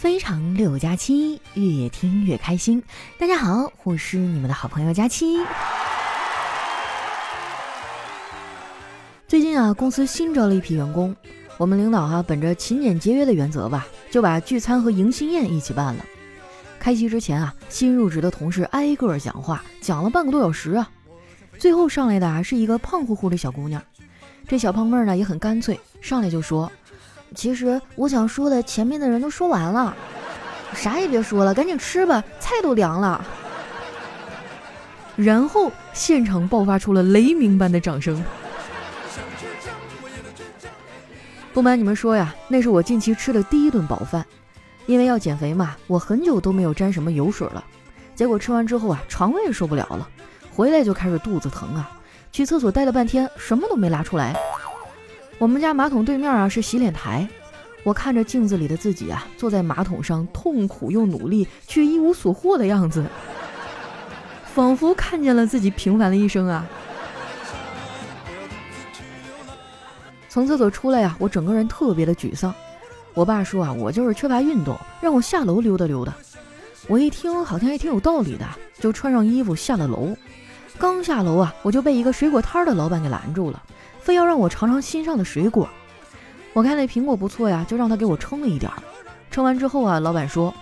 [0.00, 2.82] 非常六加七，越听越开心。
[3.18, 5.36] 大家好，我是你们的好朋友佳期。
[9.28, 11.14] 最近啊，公司新招了一批员工，
[11.58, 16.02] 我们领导哈本着勤俭节约的原则吧，就把聚餐和迎新宴一起办了。
[16.78, 20.90] 开席之前啊，新入职的同事挨个讲话，讲了半个多小时啊。
[21.58, 23.82] 最后上来的啊是一个胖乎乎的小姑娘，
[24.48, 26.72] 这小胖妹儿呢也很干脆，上来就说。
[27.34, 29.96] 其实我想说的，前面的人都说完了，
[30.74, 33.24] 啥也别说了，赶紧吃吧，菜都凉了。
[35.16, 38.22] 然后现场爆发出了雷鸣般的掌声。
[41.52, 44.24] 不瞒你们说呀，那是我近期吃的第一顿饱饭，
[44.86, 47.64] 因为要减肥嘛，我很久都没有沾什么油水了。
[48.14, 50.08] 结果吃完之后啊，肠胃受不了了，
[50.54, 51.90] 回来就开始肚子疼啊，
[52.32, 54.34] 去厕所待了半天，什么都没拉出来。
[55.40, 57.26] 我们家马桶对面啊是洗脸台，
[57.82, 63.02] 我看着镜子里的自己啊，坐在马桶上痛苦又努力却一无所获的样子，
[64.44, 66.66] 仿佛看见了自己平凡的一生啊。
[70.28, 72.54] 从厕所出来呀，我整个人特别的沮丧。
[73.14, 76.12] 我爸说啊，我就是缺乏运动，让我下楼溜达溜达。
[76.86, 78.46] 我一听好像也挺有道理的，
[78.78, 80.14] 就穿上衣服下了楼。
[80.76, 83.62] 刚下楼啊，我就被一个水果摊的老板给拦住了。
[84.02, 85.68] 非要让我尝尝新上的水果，
[86.52, 88.82] 我看那苹果不错呀，就让他给我称了一点儿。
[89.30, 90.52] 称完之后啊，老板说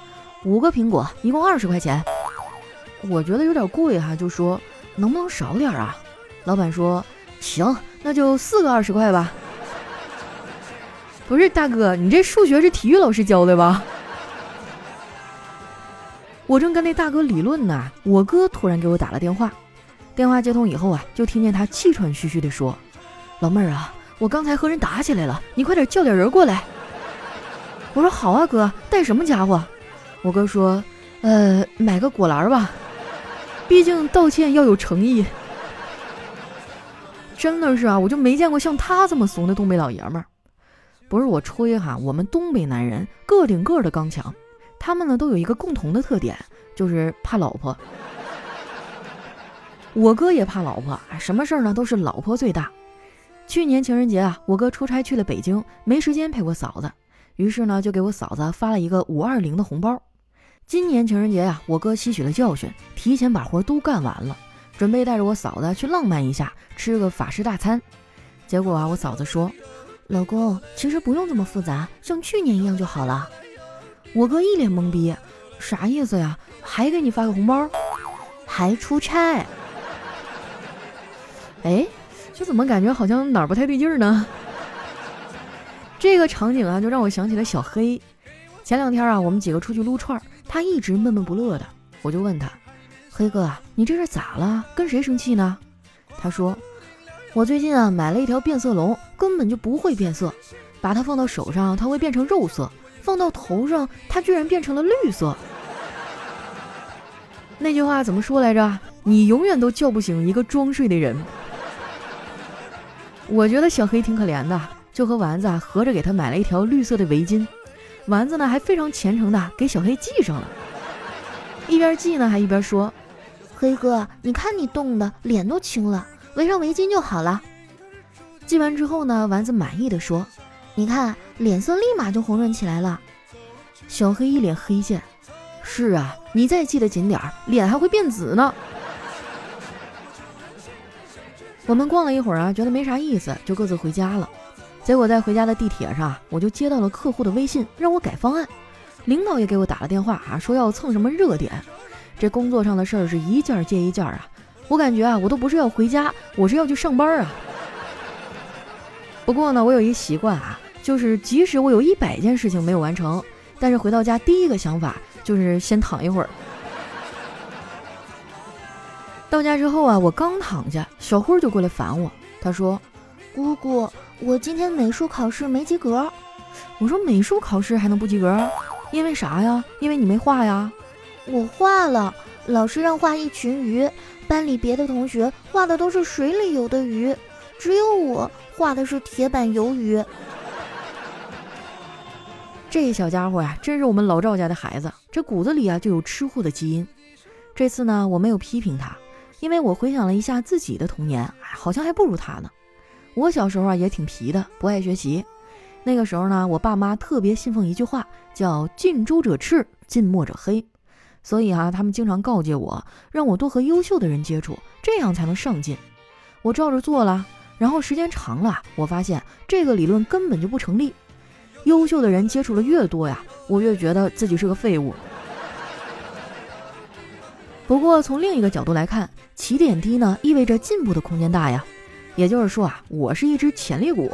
[0.44, 2.02] 五个苹果一共二十块钱，
[3.08, 4.60] 我觉得有点贵哈，就说
[4.96, 5.96] 能不能少点啊？
[6.44, 7.04] 老板说
[7.40, 9.32] 行，那就四个二十块吧。
[11.26, 13.82] 不是大哥，你这数学是体育老师教的吧？
[16.46, 19.52] 我正跟那大哥理论呢，我哥突然给我打了电话，
[20.16, 22.76] 电话接通以后啊，就听见他气喘吁吁地说。
[23.40, 26.64] 老妹儿啊，我刚才和人打起来了，你快点叫点人过来。
[27.94, 29.62] 我说好啊，哥，带什么家伙？
[30.22, 30.82] 我哥说，
[31.22, 32.70] 呃，买个果篮吧，
[33.68, 35.24] 毕竟道歉要有诚意。
[37.36, 40.24] 真的是啊，我就没见过像他这么怂的东北老爷们儿。
[41.08, 44.34] 不是我吹哈，我们东北男人个顶个的刚强，
[44.80, 46.36] 他们呢都有一个共同的特点，
[46.74, 47.76] 就是怕老婆。
[49.94, 52.70] 我哥也怕老婆，什么事儿呢都是老婆最大。
[53.48, 56.92] 去年情人节啊，我哥出差去了北京，没时间陪我嫂子，
[57.36, 60.00] 于是呢就给我嫂子发了一个五二零的红包。
[60.66, 64.36] 今年情人节呀，我哥吸取了教训，提前把活都干完了，
[64.76, 67.80] 准备带着我嫂子去浪漫一下，吃个法式大餐。
[68.46, 69.50] 结果啊，我嫂子说
[70.08, 73.30] ：“老公，其实不用这么复杂，像去年一样就好了。”
[74.12, 75.16] 我哥一脸懵逼，
[75.58, 76.38] 啥意思呀？
[76.60, 77.66] 还给你发个红包？
[78.46, 79.46] 还出差？
[81.62, 81.86] 哎。
[82.38, 84.24] 这怎么感觉好像哪儿不太对劲儿呢？
[85.98, 88.00] 这个场景啊，就让我想起了小黑。
[88.62, 91.66] 前两天啊，我们几个出去撸串儿，他一直闷闷不乐的。
[92.00, 92.48] 我就问他
[93.10, 94.64] ：“黑哥啊，你这是咋了？
[94.76, 95.58] 跟谁生气呢？”
[96.16, 96.56] 他说
[97.34, 100.32] ：“我最近啊买了一条变色龙，根本就不会变色。
[100.80, 102.70] 把它放到手上，它会变成肉色；
[103.02, 105.36] 放到头上，它居然变成了绿色。”
[107.58, 108.78] 那句话怎么说来着？
[109.02, 111.16] 你永远都叫不醒一个装睡的人。
[113.30, 114.60] 我觉得小黑挺可怜的，
[114.92, 117.46] 就和丸子啊合着给他买了一条绿色的围巾，
[118.06, 120.48] 丸子呢还非常虔诚的给小黑系上了，
[121.68, 122.92] 一边系呢还一边说
[123.54, 126.06] ：“黑哥，你看你冻的脸都青了，
[126.36, 127.42] 围上围巾就好了。”
[128.46, 130.26] 系完之后呢，丸子满意的说
[130.74, 132.98] ：“你看脸色立马就红润起来了。”
[133.88, 135.02] 小黑一脸黑线
[135.62, 138.54] ：“是啊，你再系得紧点儿，脸还会变紫呢。”
[141.68, 144.26] 我们逛了一会儿啊，觉得没啥意思，就各自回家了。
[144.82, 148.48] 结果在回家的地铁上，我就接到了客户的微信，让我改方案。
[149.04, 151.52] 领导也给我打了电话啊，说要蹭什么热点。
[152.18, 154.26] 这工作上的事儿是一件接一件啊，
[154.66, 157.30] 我感觉啊，我都不是要回家，我是要去上班啊。
[159.26, 163.22] 不过呢，我有一习惯啊，就是即使我有一百件事情没有完成，
[163.60, 166.30] 但是回到家第一个想法就是先躺一会儿。
[169.30, 172.12] 到家之后啊，我刚躺下，小辉就过来烦我。
[172.38, 172.78] 他说
[173.34, 173.90] ：“姑姑，
[174.20, 176.06] 我今天美术考试没及格。”
[176.78, 178.38] 我说：“美术考试还能不及格？
[178.92, 179.64] 因为啥呀？
[179.80, 180.70] 因为你没画呀。”
[181.24, 182.14] 我画了，
[182.44, 183.90] 老师让画一群鱼，
[184.26, 187.16] 班里别的同学画的都是水里游的鱼，
[187.58, 190.04] 只有我画的是铁板鱿鱼。
[192.68, 196.86] 这小家伙呀，真是我们老赵家的孩子，这骨子里啊就有吃货的基因。
[197.54, 198.94] 这次呢，我没有批评他。
[199.40, 202.50] 因为我回想了一下自己的童年，哎，好像还不如他呢。
[203.14, 205.24] 我小时候啊也挺皮的，不爱学习。
[205.84, 210.64] 那个时候呢，我爸妈特别信奉一句话，叫“近朱者赤，近墨者黑”，
[211.22, 215.76] 所以啊，他们经常告诫我，让我多和优秀的人接触，这样才能上进。
[216.42, 217.24] 我照着做了，
[217.58, 220.92] 然后时间长了，我发现这个理论根本就不成立。
[221.64, 224.94] 优秀的人接触的越多呀，我越觉得自己是个废物。
[227.68, 231.62] 不过从另一个角度来看，起点低呢，意味着进步的空间大呀。
[232.16, 234.10] 也就是说啊，我是一只潜力股。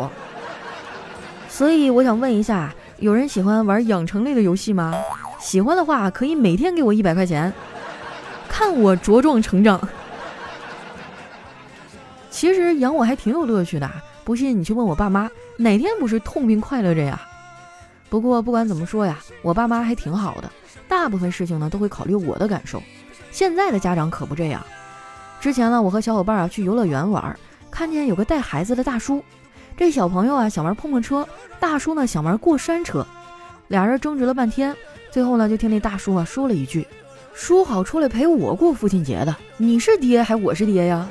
[1.49, 4.93] 所以我想问一下，有人喜欢玩养成类的游戏吗？
[5.39, 7.53] 喜欢的话，可以每天给我一百块钱，
[8.49, 9.81] 看我茁壮成长。
[12.29, 13.89] 其实养我还挺有乐趣的，
[14.25, 17.23] 不信你去问我爸妈，哪天不是痛并快乐着呀？
[18.11, 20.51] 不过不管怎么说呀，我爸妈还挺好的，
[20.89, 22.83] 大部分事情呢都会考虑我的感受。
[23.35, 24.65] 现在的家长可不这样。
[25.41, 27.37] 之前呢，我和小伙伴啊去游乐园玩，
[27.69, 29.25] 看见有个带孩子的大叔。
[29.77, 31.27] 这小朋友啊想玩碰碰车，
[31.59, 33.05] 大叔呢想玩过山车，
[33.67, 34.77] 俩人争执了半天，
[35.11, 36.87] 最后呢就听那大叔啊说了一句
[37.35, 41.09] ：“说好出来陪我过父亲节的，你是爹还我是爹呀？”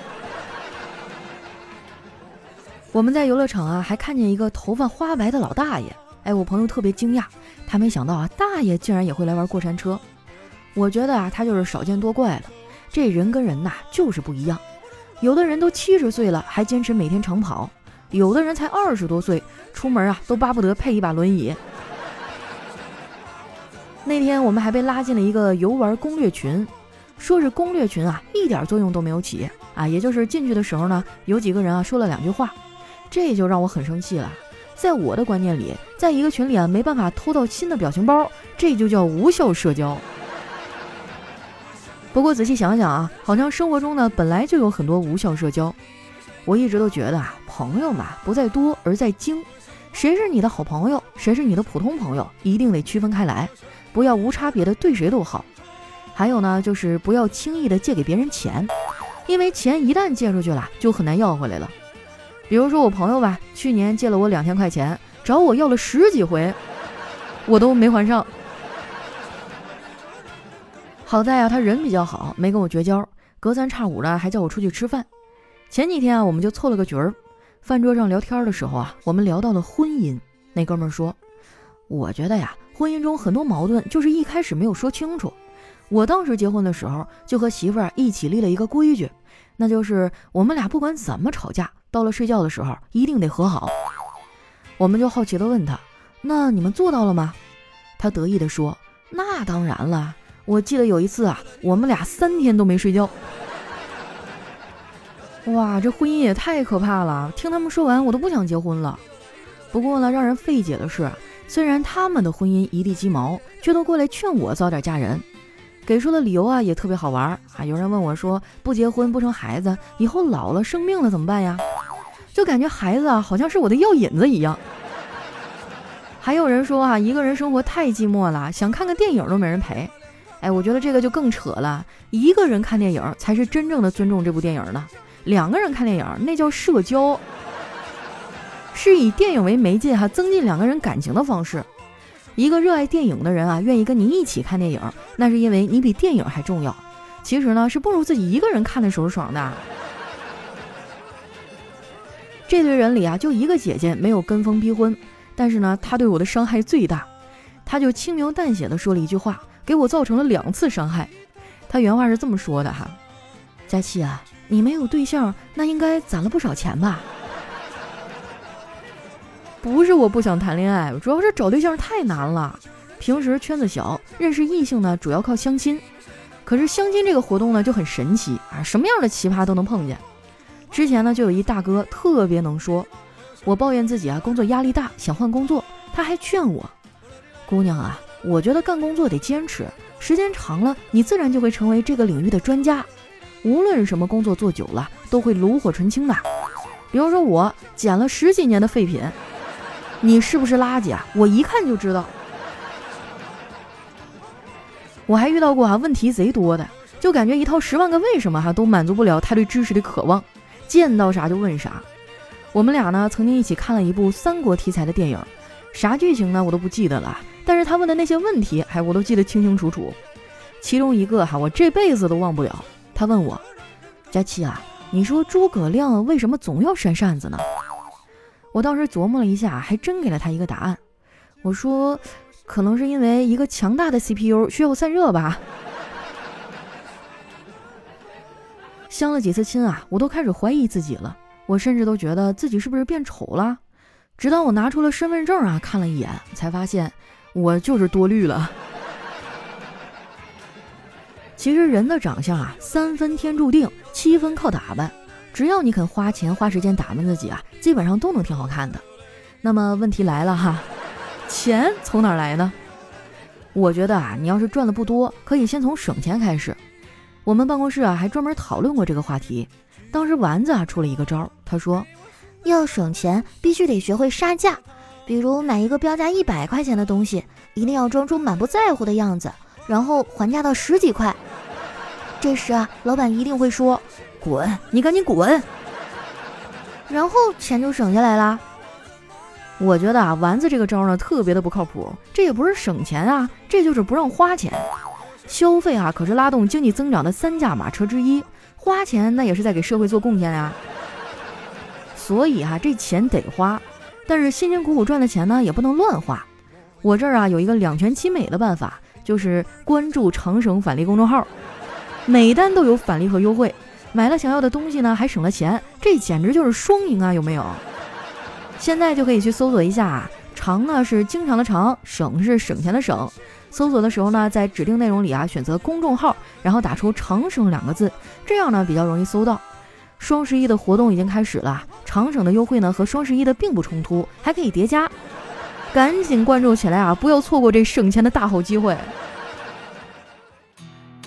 [2.94, 5.94] 我们在游乐场啊还看见一个头发花白的老大爷，
[6.24, 7.25] 哎，我朋友特别惊讶，
[7.68, 10.00] 他没想到啊大爷竟然也会来玩过山车。
[10.74, 12.44] 我觉得啊他就是少见多怪了，
[12.90, 14.58] 这人跟人呐就是不一样，
[15.22, 17.70] 有的人都七十岁了还坚持每天长跑。
[18.12, 19.42] 有的人才二十多岁，
[19.74, 21.56] 出门啊都巴不得配一把轮椅。
[24.06, 26.68] 那天我们还被拉进了一个游玩攻略群，
[27.18, 29.88] 说是攻略群啊，一点作用都没有起啊。
[29.88, 32.54] 也就是进去的时候呢，有几个人啊说了两句话，
[33.10, 34.31] 这就让我很生气了。
[34.75, 39.98] 在我的观念里，在一个群里啊没办法偷到新的表情包，这就叫无效社交。
[42.13, 45.74] 不过仔细想想啊，好像生活中呢本来就有很多无效社交。
[46.45, 49.44] 我一直都觉得啊，朋友嘛，不在多而在精。
[49.92, 53.50] 谁是你的好朋友，谁是你的普通朋友，一定得区分开来，
[53.92, 55.44] 不要无差别的对谁都好。
[56.13, 58.68] 还有呢，就是不要轻易的借给别人钱，
[59.25, 61.69] 因为钱一旦借出去了，就很难要回来了。
[62.48, 66.54] 比如说我朋友吧，去年借了我两千块钱，找我要了十几回，
[67.48, 68.25] 我都没还上。
[71.13, 73.07] 好在啊，他人比较好，没跟我绝交，
[73.39, 75.06] 隔三差五的还叫我出去吃饭。
[75.69, 77.13] 前几天啊，我们就凑了个局儿，
[77.62, 80.19] 饭桌上聊天的时候啊，我们聊到了婚姻。
[80.54, 81.15] 那哥们儿说
[81.88, 85.31] ：“我觉得呀，婚姻中很多矛盾就是一开始没有说清楚。
[85.89, 89.07] 我当时结婚的时候，就和媳妇儿一起立了一个规矩，
[89.56, 93.69] 那就是我们俩不管怎么吵架，到了睡觉的时候一定得和好。”
[94.80, 95.80] 我们就好奇的问他
[96.24, 97.36] ：“那你们做到了吗？”
[98.00, 98.75] 他得意的说
[99.13, 100.15] ：“那当然了，
[100.45, 103.10] 我记得有一次啊，我们俩三天都没睡觉。”
[105.48, 107.31] 哇，这婚姻也太可怕了！
[107.36, 108.98] 听他们说完，我都不想结婚了。
[109.74, 111.12] 不过呢，让人费解的是，
[111.50, 115.19] 虽然他们的婚姻一地鸡毛，却都过来劝我早点嫁人，
[115.86, 117.66] 给出的理由啊也特别好玩啊。
[117.66, 121.57] 有人问我说，不结婚不生孩子，以后老了生病了怎么办呀？
[122.34, 124.57] 就感觉孩子啊好像是我的药引子一样。
[126.22, 129.89] 还有人说啊，一个人生活太寂寞了，想看个电影都没人陪。
[130.44, 134.86] 哎，我觉得这个就更扯了，一个人看电影才是真正的尊重这部电影呢。
[135.24, 137.18] 两个人看电影，那叫社交，
[138.74, 141.63] 是以电影为媒介哈，增进两个人感情的方式。
[142.36, 144.82] 一个热爱电影的人啊，愿意跟你一起看电影，
[145.15, 146.75] 那是因为你比电影还重要。
[147.24, 149.53] 其实呢，是不如自己一个人看的时候爽的。
[152.50, 154.98] 这堆人里啊，就一个姐姐没有跟风逼婚，
[155.38, 157.08] 但是呢，她对我的伤害最大。
[157.63, 161.10] 她就轻描淡写的说了一句话，给我造成了两次伤害。
[161.67, 162.89] 他原话是这么说的哈
[163.67, 167.00] ：“佳琪啊。”你没有对象，那应该攒了不少钱吧？
[169.63, 172.60] 不是我不想谈恋爱，主要是找对象太难了。
[173.00, 175.82] 平时圈子小，认识异性呢主要靠相亲。
[176.43, 179.98] 可是相亲这个活动呢就很神奇啊，什么样的奇葩都能碰见。
[180.70, 182.86] 之前呢就有一大哥特别能说，
[183.46, 186.70] 我抱怨自己啊工作压力大，想换工作，他还劝我，
[187.48, 189.65] 姑娘啊，我觉得干工作得坚持，
[190.00, 192.86] 时间长了，你自然就会成为这个领域的专家。
[193.44, 196.15] 无论什么工作做久了，都会炉火纯青的。
[196.92, 199.01] 比如说我捡了十几年的废品，
[200.00, 201.06] 你是不是垃圾啊？
[201.15, 202.06] 我一看就知道。
[205.06, 206.65] 我还遇到过啊，问题贼多的，
[207.01, 210.24] 就感觉一套十万个为什么哈都满足不了他对知识的渴望，
[210.65, 211.84] 见到啥就问啥。
[212.53, 215.20] 我们俩呢曾经一起看了一部三国题材的电影，
[215.74, 219.94] 啥剧情呢我都不记得了，但是他问的那些问题，哎我都记得清清楚楚。
[220.62, 222.64] 其中一个哈我这辈子都忘不了。
[222.96, 223.40] 他问我
[224.10, 227.38] ：“佳琪啊，你说诸葛亮为什么总要扇扇子呢？”
[228.54, 230.78] 我当时琢磨了一下，还真给了他一个答案。
[231.42, 232.00] 我说，
[232.46, 235.40] 可能是因为一个强大的 CPU 需要散热吧。
[238.88, 241.18] 相了几次亲啊，我都开始怀疑自己了。
[241.48, 243.58] 我甚至都觉得自己是不是变丑了。
[244.18, 246.94] 直到我拿出了身份证啊，看了一眼，才发现
[247.34, 248.50] 我就是多虑了。
[251.36, 254.90] 其实人的长相啊，三分天注定，七分靠打扮。
[255.34, 258.80] 只要你肯花钱花时间打扮自己啊，基本上都能挺好看的。
[259.42, 260.62] 那么问题来了哈，
[261.28, 262.54] 钱从哪来呢？
[263.52, 266.56] 我觉得啊，你要是赚的不多，可以先从省钱开始。
[267.24, 269.48] 我们办公室啊，还专门讨论过这个话题。
[269.92, 271.86] 当时丸子啊出了一个招，他说，
[272.46, 274.58] 要省钱必须得学会杀价。
[275.05, 279.31] 比如买一个标价一百块钱的东西，一定要装出满不在乎的样子，
[279.67, 281.15] 然后还价到十几块。
[282.22, 283.81] 这时啊，老板一定会说。
[284.19, 284.50] 滚！
[284.72, 285.43] 你赶紧滚！
[286.88, 288.39] 然后钱就省下来了。
[289.57, 291.91] 我觉得啊，丸子这个招呢特别的不靠谱。
[292.13, 294.53] 这也不是省钱啊，这就是不让花钱。
[295.27, 298.24] 消费啊，可是拉动经济增长的三驾马车之一。
[298.55, 300.53] 花钱那也是在给社会做贡献呀。
[301.98, 303.62] 所以啊，这钱得花，
[304.07, 306.25] 但是辛辛苦苦赚的钱呢，也不能乱花。
[306.81, 311.25] 我这儿啊有一个两全其美的办法，就是关注长省返利公众号，
[312.05, 313.53] 每单都有返利和优惠。
[313.93, 317.13] 买了想要的东西呢，还省了钱，这简直就是双赢啊！
[317.13, 317.45] 有没有？
[318.57, 323.10] 现在就可以去搜索一下啊，长呢是经常的长，省是省钱的省。
[323.51, 327.91] 搜索的时候呢，在指定内容里啊，选择公众号，然后打出“长省”两个字，
[328.25, 329.39] 这样呢比较容易搜到。
[330.03, 334.91] 双十一的活动已经开始了，长省的优惠呢和双十一的并不冲突，还可以叠加，
[335.74, 338.77] 赶紧关注起来啊，不要错过这省钱的大好机会。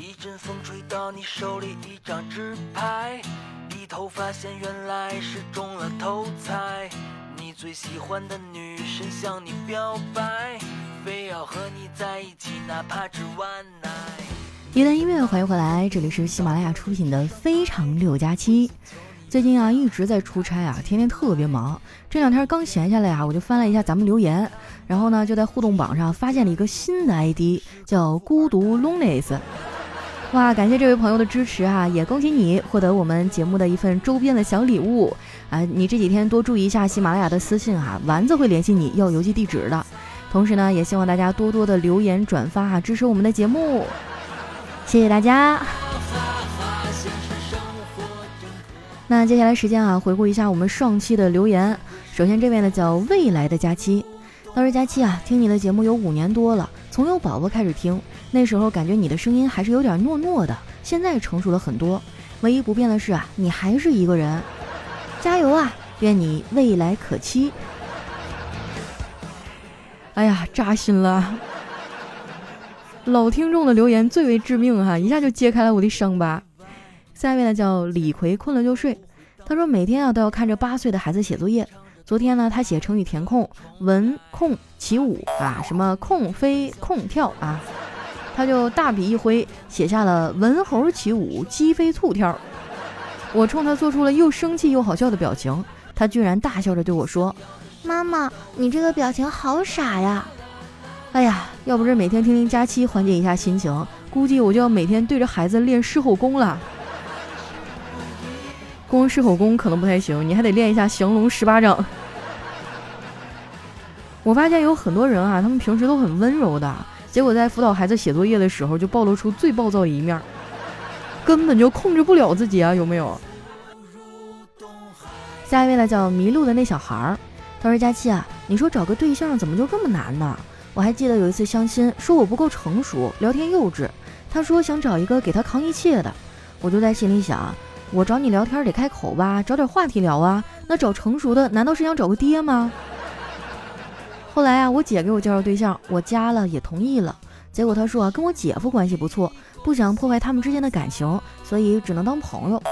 [0.00, 3.20] 一阵风吹到你手里一张纸牌，
[3.68, 6.88] 低头发现原来是中了头彩。
[7.36, 10.58] 你最喜欢的女神向你表白，
[11.04, 13.46] 非要和你在一起，哪怕只玩
[13.82, 13.90] 奶。
[14.76, 18.68] 一段音乐，欢迎回来，这里是喜马拉雅出品的《非常六加七》。
[19.26, 21.80] 最近啊一直在出差啊，天天特别忙。
[22.10, 24.50] 这两天刚闲下来啊，我就翻了一下咱们留言，
[24.86, 29.38] 然后呢就在互动榜上发现了一个新的 ID，叫孤独 Loneliness。
[30.32, 35.10] 哇，感谢这位朋友的支持哈，也恭喜你获得我们节目的一份周边的小礼物
[35.48, 35.60] 啊！
[35.60, 39.86] 你这几天多注意一下喜马拉雅的私信哈，丸子会联系你要邮寄地址的。
[40.30, 43.86] 同时呢，也希望大家多多的留言转发啊，支持我们的节目，
[44.86, 45.60] 谢谢大家。
[49.08, 51.78] 那接下来时间啊，回顾一下我们上期的留言。
[52.12, 54.04] 首先这位呢叫未来的佳期，
[54.54, 58.00] 他说佳期啊，听你的节目有五年多了，从有宝宝开始听。
[58.30, 62.00] 那时候感觉你的声音还是有点糯糯的，现在成熟了很多。
[62.40, 64.40] 唯一不变的是啊，你还是一个人。
[65.20, 65.72] 加油啊！
[66.00, 67.52] 愿你未来可期。
[70.14, 71.34] 哎呀，扎心了！
[73.06, 76.42] 老听众的留言最为致命哈，一下就揭开了我的伤疤。
[77.14, 79.00] 下一位呢叫李逵，困了就睡。
[79.46, 81.66] 他说每天啊都要看着八岁的孩子写作业。
[82.04, 83.48] 昨天呢，他写成语填空，
[83.80, 87.60] 文控起舞啊，什么控飞控跳啊。
[88.34, 92.36] 他就大笔一挥，写下了“文猴起舞，鸡飞兔跳”。
[93.32, 97.34] 我冲他做出了又生气又好笑的表情，他居然大笑着对我说
[97.82, 100.26] ：“妈妈，你这个表情好傻呀！”
[101.12, 106.56] 哎呀，要不是每天听听佳期缓解一下心情，估计我就要每天对着孩子练狮吼功了。
[108.86, 111.84] 光狮吼功可能不太行，你还得练一下降龙十八掌。
[114.22, 116.72] 我发现有很多人啊，他们平时都很温柔的。
[117.10, 120.20] 结果在辅导孩子写作业的时候，就暴露出最暴躁的一面，
[121.24, 122.72] 根本就控制不了自己啊！
[122.72, 123.20] 有没有？
[125.44, 127.18] 下一位呢，叫迷路的那小孩儿，
[127.60, 130.38] 他说：“佳期啊，你说找个对象怎么就这么难呢？
[130.76, 133.88] 我还记得有一次相亲，说我不够成熟，聊天幼稚。
[134.30, 136.12] 他说想找一个给他扛一切的，
[136.60, 137.54] 我就在心里想，
[137.92, 140.44] 我找你聊天得开口吧，找点话题聊啊。
[140.68, 142.70] 那找成熟的，难道是想找个爹吗？”
[144.34, 147.16] 后来啊，我姐给我介绍对象，我加了也同意了。
[147.50, 149.32] 结果她说啊，跟我姐夫关系不错，
[149.64, 152.62] 不想破坏他们之间的感情，所以只能当朋友。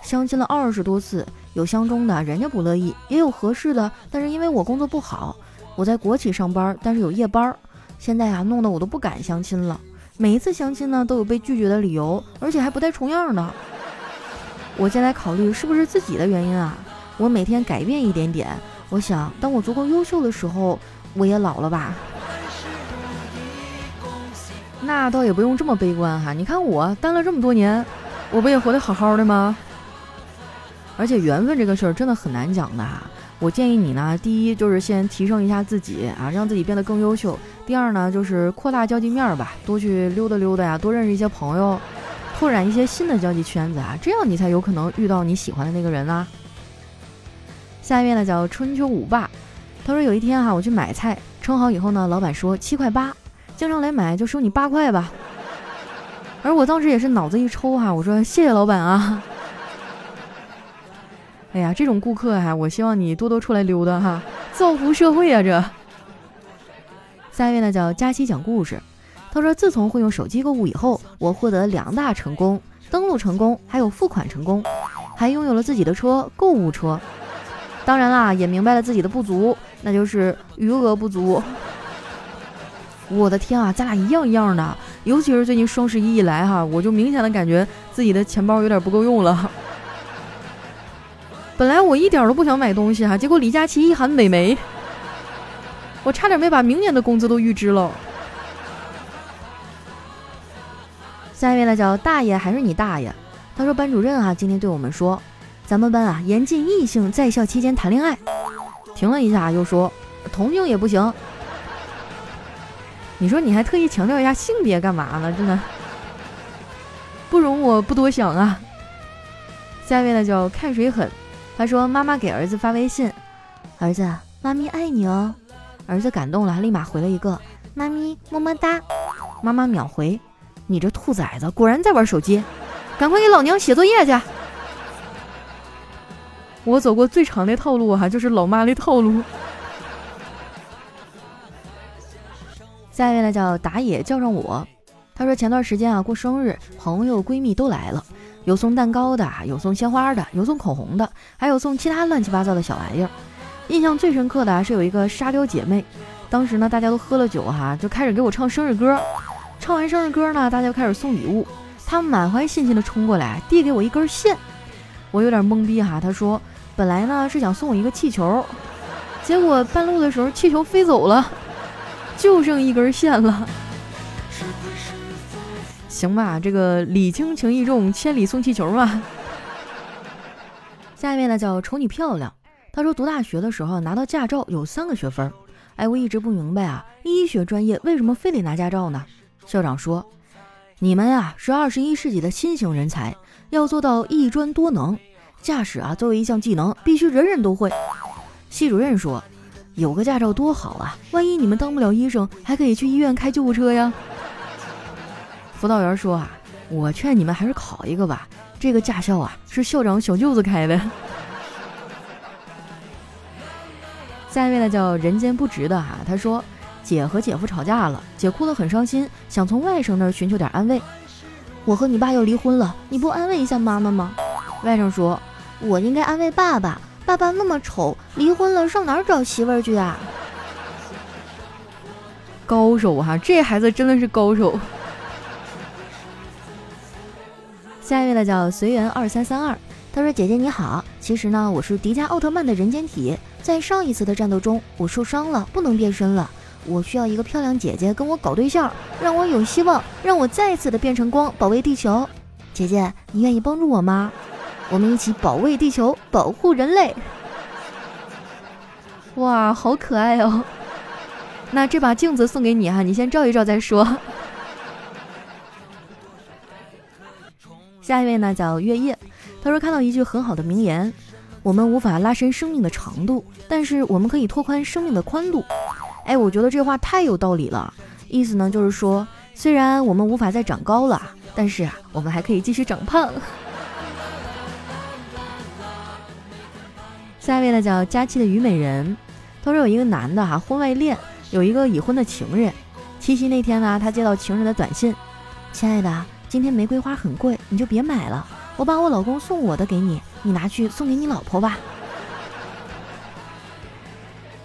[0.00, 5.34] 相亲了二十多次，有相中的，人家不乐意；也有合适的，但是因为我工作不好，
[5.78, 7.54] 我在国企上班，但是有夜班。
[8.00, 9.80] 现在啊，弄得我都不敢相亲了。
[10.16, 13.54] 每一次相亲呢，都有被拒绝的理由，而且还不带重样的。
[14.76, 16.76] 我现在考虑是不是自己的原因啊？
[17.16, 18.48] 我每天改变一点点，
[18.88, 20.76] 我想当我足够优秀的时候。
[21.14, 21.94] 我也老了吧？
[24.82, 26.32] 那倒也不用这么悲观哈。
[26.32, 27.84] 你看我单了这么多年，
[28.30, 29.56] 我不也活得好好的吗？
[30.96, 33.02] 而且缘分这个事儿真的很难讲的哈。
[33.40, 37.38] 我建议你呢，第一就是先提升一下自己啊，让自己变得更优秀。
[37.64, 41.78] 第二呢，就是扩大交际面儿吧，多去溜达溜达呀，多认识一些朋友，
[42.36, 46.26] 拓展一些新的交际圈子啊，这样你才有可能遇到你喜欢的那个人啊。
[47.80, 49.30] 下一位呢叫春秋五霸，
[49.84, 53.14] 他说有一天哈，我去买菜，称好以后呢，老板说七块八，
[53.56, 55.12] 经常来买就收你八块吧。
[56.42, 59.22] 而我当时也是脑子一抽哈，我说谢谢老板啊。
[61.54, 64.20] 哎呀，这种顾客哈，我希望你多多出来溜达哈，
[64.52, 65.42] 造福社会啊！
[65.42, 65.64] 这
[67.32, 68.78] 下一位呢叫佳期讲故事，
[69.32, 74.62] 他说自从会用手机购物以后，我获得两大成功：登录成功，还有付款成功，
[75.16, 77.00] 还拥有了自己的车——购物车。
[77.86, 81.42] 当然啦，也明白了自己的不足，那就是余额不足。
[83.08, 89.50] 我的天啊，咱俩一样一样的，尤其是最近双十一以来哈，我就明显的感觉自己的钱包有点不够用了。
[91.58, 94.56] 本来我一点都不想买东西哈，结果李佳琦一喊美眉，
[96.04, 97.90] 我差点没把明年的工资都预支了。
[101.34, 103.12] 下一位呢叫大爷还是你大爷？
[103.56, 105.20] 他说班主任啊，今天对我们说，
[105.66, 108.16] 咱们班啊严禁异性在校期间谈恋爱。
[108.94, 109.92] 停了一下又说
[110.32, 111.12] 同性也不行。
[113.18, 115.32] 你说你还特意强调一下性别干嘛呢？
[115.32, 115.58] 真的
[117.28, 118.60] 不容我不多想啊。
[119.84, 121.10] 下一位呢叫看谁狠。
[121.58, 123.12] 他说：“妈妈给儿子发微信，
[123.80, 124.08] 儿子，
[124.40, 125.34] 妈咪爱你哦。”
[125.88, 127.36] 儿子感动了，立马回了一个
[127.74, 128.80] “妈咪么么哒”。
[129.42, 130.20] 妈妈秒回
[130.68, 132.44] ：“你这兔崽子，果然在玩手机，
[132.96, 134.16] 赶快给老娘写作业去。”
[136.62, 139.20] 我走过最长的套路哈，就是老妈的套路。
[142.92, 144.64] 下一位呢叫打野叫上我，
[145.12, 148.04] 他说前段时间啊过生日，朋友闺蜜都来了。
[148.44, 153.08] 有送蛋糕的，有送鲜花的，有送口红的，还有送其他乱七八糟的小玩意儿。
[153.68, 155.84] 印象最深刻的啊是有一个沙雕姐妹，
[156.30, 158.98] 当时呢大家都喝了酒哈，就开始给我唱生日歌。
[159.60, 161.46] 唱完生日歌呢，大家就开始送礼物。
[161.84, 164.36] 她满怀信心的冲过来，递给我一根线。
[165.10, 166.40] 我有点懵逼哈，她说
[166.76, 168.44] 本来呢是想送我一个气球，
[169.22, 171.26] 结果半路的时候气球飞走了，
[172.16, 173.46] 就剩一根线了。
[175.98, 179.02] 行吧，这个礼轻情意重，千里送气球嘛。
[180.94, 182.32] 下一位呢叫瞅你漂亮，
[182.72, 185.32] 他说读大学的时候拿到驾照有三个学分，
[185.74, 189.04] 哎，我一直不明白啊，医学专业为什么非得拿驾照呢？
[189.44, 190.06] 校长说，
[190.78, 193.16] 你们呀是二十一世纪的新型人才，
[193.50, 194.96] 要做到一专多能，
[195.42, 197.72] 驾驶啊作为一项技能必须人人都会。
[198.50, 199.20] 系主任说，
[199.74, 203.92] 有个驾照多好啊，万一你们当不了医生，还可以去医院开救护车呀。
[205.58, 206.30] 辅导员说啊，
[206.68, 208.28] 我劝你们还是考一个吧。
[208.60, 210.80] 这个驾校啊，是校长小舅子开的。
[214.30, 215.96] 下一位呢，叫人间不值的哈。
[216.06, 216.44] 他说，
[216.84, 220.80] 姐和姐夫吵架了，姐哭得很伤心，想从外甥那儿寻求点安慰。
[221.64, 224.12] 我和你爸要离婚了，你不安慰一下妈妈吗？
[224.62, 225.20] 外甥说，
[225.58, 229.96] 我应该安慰爸爸，爸爸那么丑，离婚了上哪儿找媳妇儿去啊？
[232.46, 234.56] 高手哈，这孩子真的是高手。
[237.88, 239.56] 下一位呢叫随缘二三三二，
[239.94, 246.28] 他说：“姐姐你好，其实呢我是迪迦奥特曼的人间体，在上一次的战斗中我受伤了，不能变身了，
[246.66, 248.70] 我需要一个漂亮姐姐跟我搞对象，
[249.00, 252.06] 让我有希望，让我再次的变成光，保卫地球。
[252.52, 254.12] 姐姐，你愿意帮助我吗？
[254.68, 256.94] 我们一起保卫地球，保护人类。
[259.14, 260.44] 哇，好可爱哦！
[261.52, 263.88] 那这把镜子送给你哈，你先照一照再说。”
[267.88, 268.98] 下一位呢叫月夜，
[269.42, 270.92] 他说看到一句很好的名言：
[271.42, 275.42] 我们无法拉伸生命的长度，但是我们可以拓宽生命的宽度。
[276.04, 277.72] 哎，我觉得这话太有道理了。
[278.06, 281.00] 意思呢就是说，虽然我们无法再长高了，
[281.34, 283.10] 但是啊，我们还可以继续长胖。
[287.18, 288.94] 下一位呢叫佳期的虞美人，
[289.42, 290.94] 他说有一个男的哈婚外恋，
[291.30, 292.52] 有一个已婚的情人。
[293.00, 294.94] 七夕那天呢，他接到情人的短信
[295.54, 298.26] ：“亲爱的。”今天玫瑰花很贵，你就别买了。
[298.56, 301.56] 我把我老公送我的给你，你拿去送给你老婆吧。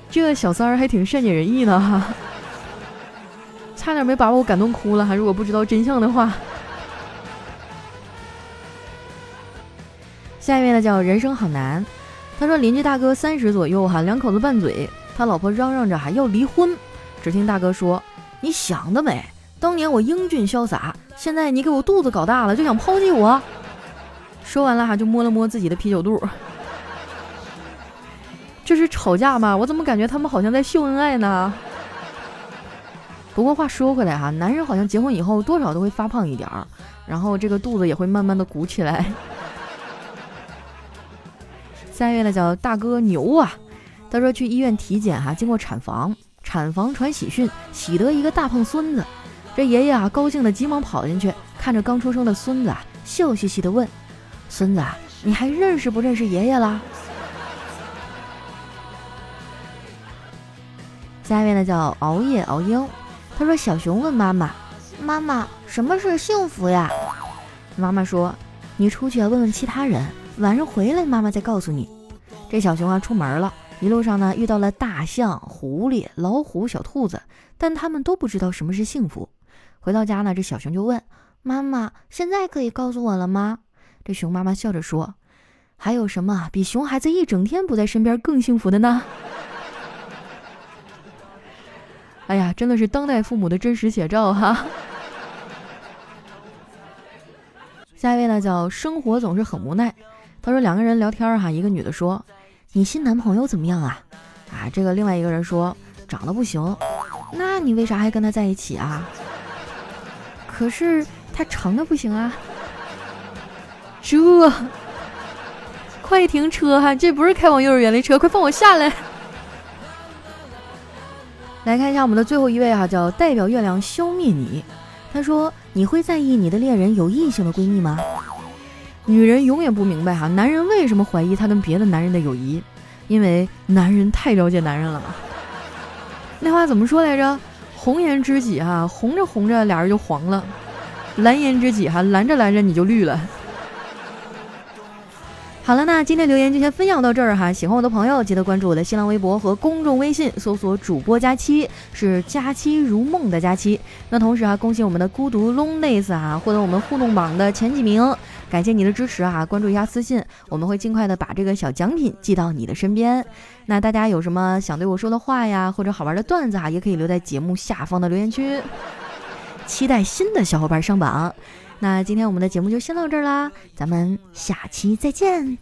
[0.10, 2.04] 这小三儿还挺善解人意的哈，
[3.76, 5.06] 差点没把我感动哭了。
[5.06, 6.32] 还如果不知道真相的话，
[10.40, 11.86] 下一位呢叫人生好难。
[12.40, 16.78] 他说邻居大哥三十左右哈，两口子拌嘴，他老婆嚷嚷着还要离婚。
[17.22, 18.02] 只听大哥说
[18.40, 19.26] ：“你想得美。”
[19.64, 23.42] 当年我英俊潇洒，现在你给我肚子搞大了，就想抛弃我。
[24.44, 26.22] 说完了哈，就摸了摸自己的啤酒肚。
[28.66, 29.56] 这是吵架吗？
[29.56, 31.54] 我怎么感觉他们好像在秀恩爱呢？
[33.34, 36.68] 不过话说回来哈，男人好像结婚以后多少都会发胖一点儿，
[37.08, 39.06] 然后这个肚子也会慢慢的鼓起来。
[41.94, 43.54] 下一位呢叫大哥牛啊，
[44.12, 49.02] 他说去医院体检哈，经过产房，产房传喜讯，喜得一个大胖孙子。
[49.56, 53.88] 这爷爷啊高兴的急忙跑进去，看着刚出生的孙子啊，笑嘻嘻的问
[54.50, 54.84] ：“孙子，
[55.24, 56.82] 你还认识不认识爷爷啦？”
[61.24, 62.86] 下一位呢叫熬夜熬鹰。
[63.38, 64.52] 他说：“小熊问妈妈，
[65.02, 66.90] 妈妈，什么是幸福呀？”
[67.78, 68.34] 妈妈说
[68.76, 70.04] ：“你出去，问问其他人，
[70.40, 71.88] 晚上回来，妈妈再告诉你。”
[72.50, 77.22] 这小熊啊，出门了，一路上呢，遇到了大象、狐狸、老虎、小兔子，
[77.58, 79.30] 但他们都不知道什么是幸福。
[79.84, 81.04] 回到家呢，这小熊就问
[81.42, 83.60] 妈妈：“现在可以告诉我了吗？”
[84.06, 85.16] 这熊妈妈笑着说
[85.76, 89.02] ：“还有什么比熊孩子一整天不在身边更幸福的呢？”
[92.28, 94.66] 哎呀，真的是当代父母的真实写照哈！
[97.98, 99.94] 下一位呢，叫生活总是很无奈。
[100.42, 102.26] 他说两个人聊天哈，一个女的说
[102.72, 104.00] ：“你新男朋友怎么样啊？”
[104.50, 105.76] 啊，这个另外一个人说
[106.08, 106.74] ：“长得不行。”
[107.36, 109.06] 那你为啥还跟他在一起啊？
[110.56, 112.32] 可是他长得不行啊。
[114.02, 114.52] 这，
[116.02, 116.94] 快停车哈！
[116.94, 118.94] 这不是开往幼儿园的车，快放我下来！
[121.64, 124.64] 来看一下我们的最后一位哈，叫代表月亮消灭你。
[125.14, 127.98] 他说：“你会在意你的恋人有异性的闺蜜吗？”
[129.06, 132.62] 女人永远不明白哈，男人为什么怀疑他跟别的男人的友谊？
[133.08, 135.02] 因为男人太了解男人了。
[136.40, 137.40] 那话怎么说来着？
[137.84, 140.42] 红颜知己哈，红着红着俩人就黄了；
[141.18, 143.20] 蓝颜知己哈，蓝着蓝着你就绿了。
[145.66, 147.52] 好了，那今天留言就先分享到这儿哈。
[147.52, 153.78] 喜欢我的朋友，记得关注我的新浪微博和公众微信，搜索“主播佳期”，是“佳期如梦”的佳期。
[154.10, 158.02] 那同时啊，恭喜我们的孤独 loneless 啊，获得我们互动榜的前几名，
[158.54, 159.44] 感谢你的支持啊！
[159.44, 163.26] 关注一下私信，我们会尽快的把这个小奖品寄到你的身边。
[163.66, 168.62] 那大家有什么想对我说的话呀，或者好玩的段子啊，也可以留在节目下方的留言区。
[169.66, 171.34] 期待新的小伙伴上榜。
[171.80, 175.58] 那今天我们的节目就先到这儿啦，咱们下期再见。